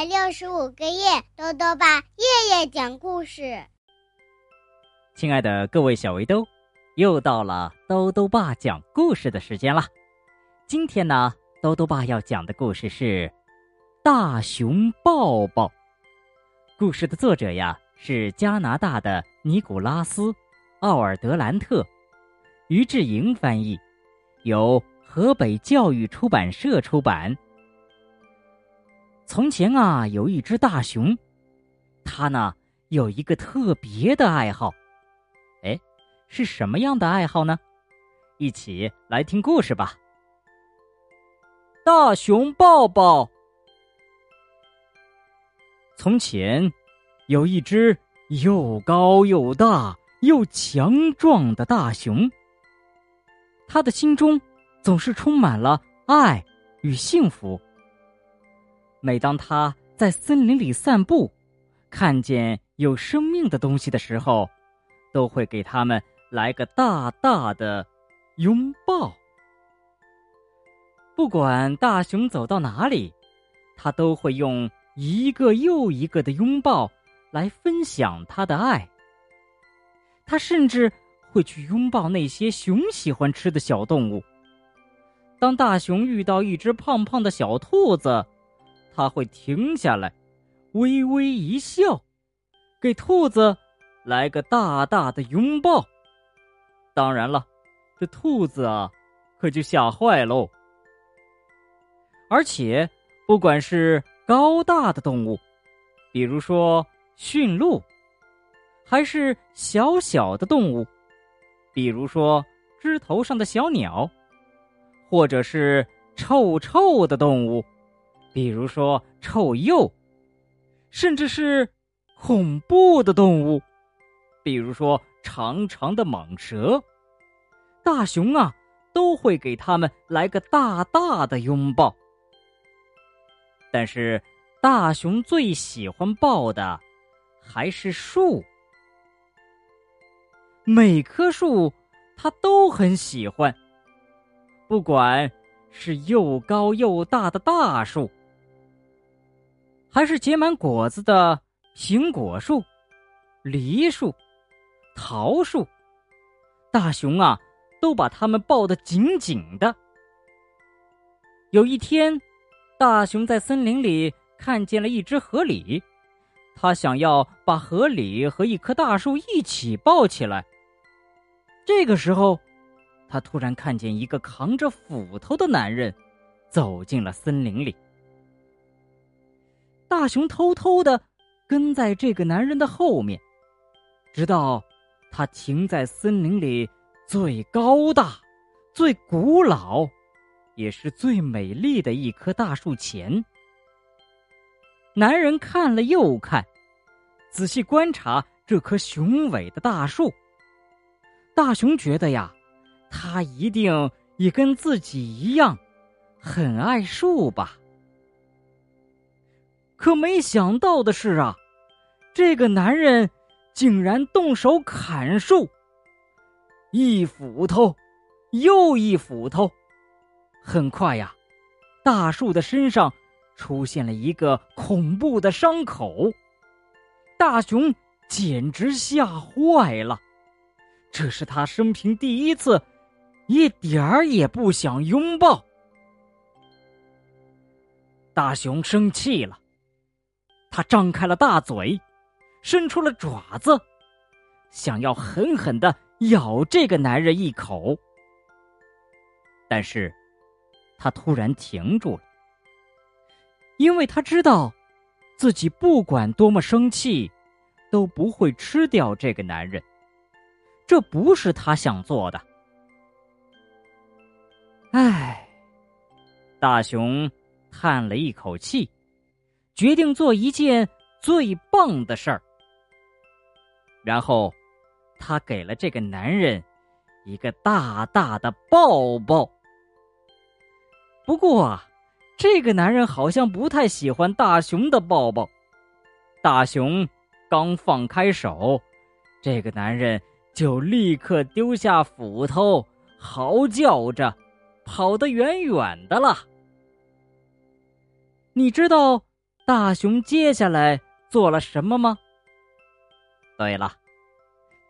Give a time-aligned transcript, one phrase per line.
[0.00, 3.62] 百六十五个夜，豆豆爸夜夜讲故事。
[5.14, 6.42] 亲爱的各位小围兜，
[6.96, 9.82] 又到了豆豆爸讲故事的时间了。
[10.66, 13.28] 今天呢，豆豆爸要讲的故事是
[14.02, 15.66] 《大熊抱抱》。
[16.78, 20.22] 故事的作者呀是加拿大的尼古拉斯·
[20.78, 21.86] 奥尔德兰特，
[22.68, 23.78] 于志莹翻译，
[24.44, 27.36] 由河北教育出版社出版。
[29.30, 31.16] 从前啊，有一只大熊，
[32.04, 32.52] 它呢
[32.88, 34.72] 有一个特别的爱好，
[35.62, 35.78] 哎，
[36.26, 37.56] 是什么样的爱好呢？
[38.38, 39.94] 一起来听故事吧。
[41.84, 43.30] 大熊抱抱。
[45.96, 46.68] 从前
[47.28, 47.96] 有一只
[48.30, 52.28] 又高又大又强壮的大熊，
[53.68, 54.40] 他的心中
[54.82, 56.44] 总是充满了爱
[56.80, 57.60] 与幸福。
[59.00, 61.32] 每当他在森林里散步，
[61.90, 64.48] 看见有生命的东西的时候，
[65.12, 67.86] 都会给他们来个大大的
[68.36, 69.12] 拥抱。
[71.16, 73.12] 不管大熊走到哪里，
[73.76, 76.90] 他都会用一个又一个的拥抱
[77.30, 78.88] 来分享他的爱。
[80.24, 80.90] 他甚至
[81.30, 84.22] 会去拥抱那些熊喜欢吃的小动物。
[85.38, 88.24] 当大熊遇到一只胖胖的小兔子，
[88.94, 90.12] 他会停下来，
[90.72, 92.00] 微微一笑，
[92.80, 93.56] 给兔子
[94.04, 95.84] 来个大大的拥抱。
[96.94, 97.46] 当然了，
[97.98, 98.90] 这兔子啊，
[99.38, 100.48] 可就吓坏喽。
[102.28, 102.88] 而且，
[103.26, 105.38] 不管是高大的动物，
[106.12, 107.82] 比如说驯鹿，
[108.84, 110.86] 还是小小的动物，
[111.72, 112.44] 比如说
[112.80, 114.08] 枝头上的小鸟，
[115.08, 117.64] 或者是臭臭的动物。
[118.32, 119.92] 比如说臭鼬，
[120.90, 121.68] 甚至是
[122.16, 123.60] 恐怖的动物，
[124.42, 126.82] 比如说长长的蟒蛇，
[127.82, 128.54] 大熊啊
[128.92, 131.94] 都会给他们来个大大的拥抱。
[133.72, 134.22] 但是，
[134.60, 136.78] 大熊最喜欢抱的
[137.40, 138.44] 还是树，
[140.64, 141.72] 每棵树
[142.16, 143.54] 它都很喜欢，
[144.68, 145.30] 不管
[145.70, 148.10] 是又高又大的大树。
[149.92, 151.40] 还是结满果子的
[151.74, 152.62] 苹果树、
[153.42, 154.14] 梨树、
[154.94, 155.66] 桃树，
[156.70, 157.38] 大熊啊，
[157.80, 159.74] 都把它们抱得紧紧的。
[161.50, 162.20] 有一天，
[162.78, 165.82] 大熊在森林里看见了一只河狸，
[166.54, 170.44] 他想要把河狸和一棵大树一起抱起来。
[171.66, 172.38] 这个时候，
[173.08, 175.92] 他突然看见一个扛着斧头的男人
[176.48, 177.74] 走进了森林里。
[179.90, 181.02] 大熊偷偷的
[181.48, 183.20] 跟在这个男人的后面，
[184.14, 184.62] 直到
[185.10, 186.70] 他停在森林里
[187.08, 188.12] 最高大、
[188.72, 189.84] 最古老，
[190.54, 193.24] 也是最美丽的一棵大树前。
[194.94, 196.40] 男人看了又看，
[197.32, 200.08] 仔细观察这棵雄伟的大树。
[201.34, 202.32] 大熊觉得呀，
[202.92, 205.58] 他一定也跟自己一样，
[206.20, 207.56] 很爱树吧。
[209.80, 211.34] 可没想到的是啊，
[212.12, 213.08] 这个男人
[213.54, 215.48] 竟然动手砍树，
[216.70, 217.74] 一斧头
[218.30, 219.50] 又一斧头。
[220.44, 221.14] 很快呀，
[221.82, 222.92] 大树的身上
[223.36, 226.12] 出现了一个恐怖的伤口。
[227.18, 227.74] 大熊
[228.06, 229.98] 简直吓坏了，
[230.92, 232.60] 这是他生平第一次，
[233.28, 235.42] 一点儿也不想拥抱。
[238.12, 239.39] 大熊生气了。
[240.50, 241.80] 他张开了大嘴，
[242.42, 243.58] 伸出了爪子，
[244.50, 245.74] 想要狠狠的
[246.10, 247.76] 咬这个男人一口。
[249.48, 249.92] 但是，
[250.76, 252.02] 他突然停住了，
[253.58, 254.52] 因为他知道，
[255.16, 257.10] 自己不管多么生气，
[257.70, 259.62] 都不会吃掉这个男人。
[260.66, 262.20] 这不是他想做的。
[264.72, 265.28] 唉，
[266.38, 267.10] 大熊
[267.50, 268.70] 叹了一口气。
[269.60, 270.66] 决定做一件
[271.02, 272.22] 最棒的事儿，
[273.84, 274.32] 然后
[274.98, 276.42] 他给了这个男人
[277.04, 279.30] 一个大大的抱抱。
[281.04, 281.68] 不过啊，
[282.16, 285.28] 这个男人好像不太喜欢大熊的抱抱。
[286.22, 286.88] 大熊
[287.28, 288.58] 刚放开手，
[289.20, 290.00] 这个男人
[290.32, 292.66] 就立刻丢下斧头，
[292.98, 294.16] 嚎叫着
[294.64, 296.16] 跑得远远的了。
[298.32, 299.02] 你知道？
[299.50, 301.98] 大熊接下来做了什么吗？
[303.36, 303.72] 对了，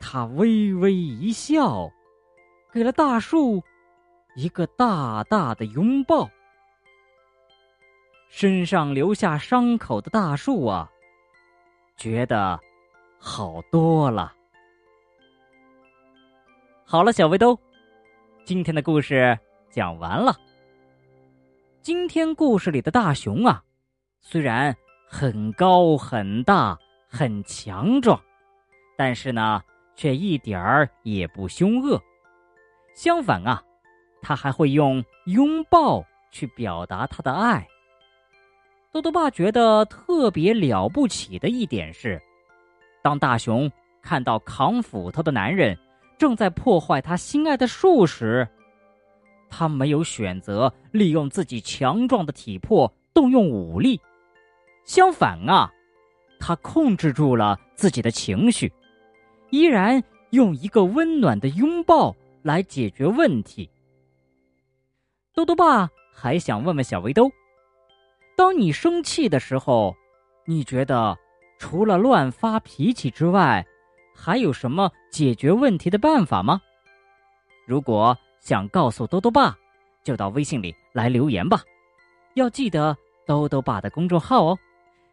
[0.00, 1.92] 他微微一笑，
[2.72, 3.62] 给了大树
[4.36, 6.26] 一个大大的拥抱。
[8.30, 10.90] 身上留下伤口的大树啊，
[11.98, 12.58] 觉得
[13.18, 14.32] 好多了。
[16.86, 17.60] 好了，小围兜，
[18.46, 19.38] 今天的故事
[19.68, 20.34] 讲完了。
[21.82, 23.62] 今天故事里的大熊啊，
[24.20, 24.74] 虽然
[25.08, 26.78] 很高很大
[27.08, 28.20] 很强壮，
[28.96, 29.60] 但是呢，
[29.96, 32.00] 却一点儿也不凶恶。
[32.94, 33.62] 相反啊，
[34.22, 37.66] 他还会用拥抱去表达他的爱。
[38.92, 42.20] 豆豆爸觉得特别了不起的一点是，
[43.02, 43.70] 当大熊
[44.02, 45.76] 看到扛斧头的男人
[46.18, 48.46] 正在破坏他心爱的树时，
[49.48, 54.00] 他没有选择利用自己强壮的体魄动用武力，
[54.84, 55.72] 相反啊，
[56.38, 58.72] 他控制住了自己的情绪，
[59.50, 63.70] 依然用一个温暖的拥抱来解决问题。
[65.32, 67.30] 豆豆爸还想问问小围兜。
[68.36, 69.94] 当你生气的时候，
[70.46, 71.16] 你觉得
[71.58, 73.64] 除了乱发脾气之外，
[74.14, 76.60] 还有什么解决问题的办法吗？
[77.66, 79.56] 如果想告诉兜兜爸，
[80.02, 81.62] 就到微信里来留言吧。
[82.34, 82.96] 要记得
[83.26, 84.58] 兜兜爸的公众号哦，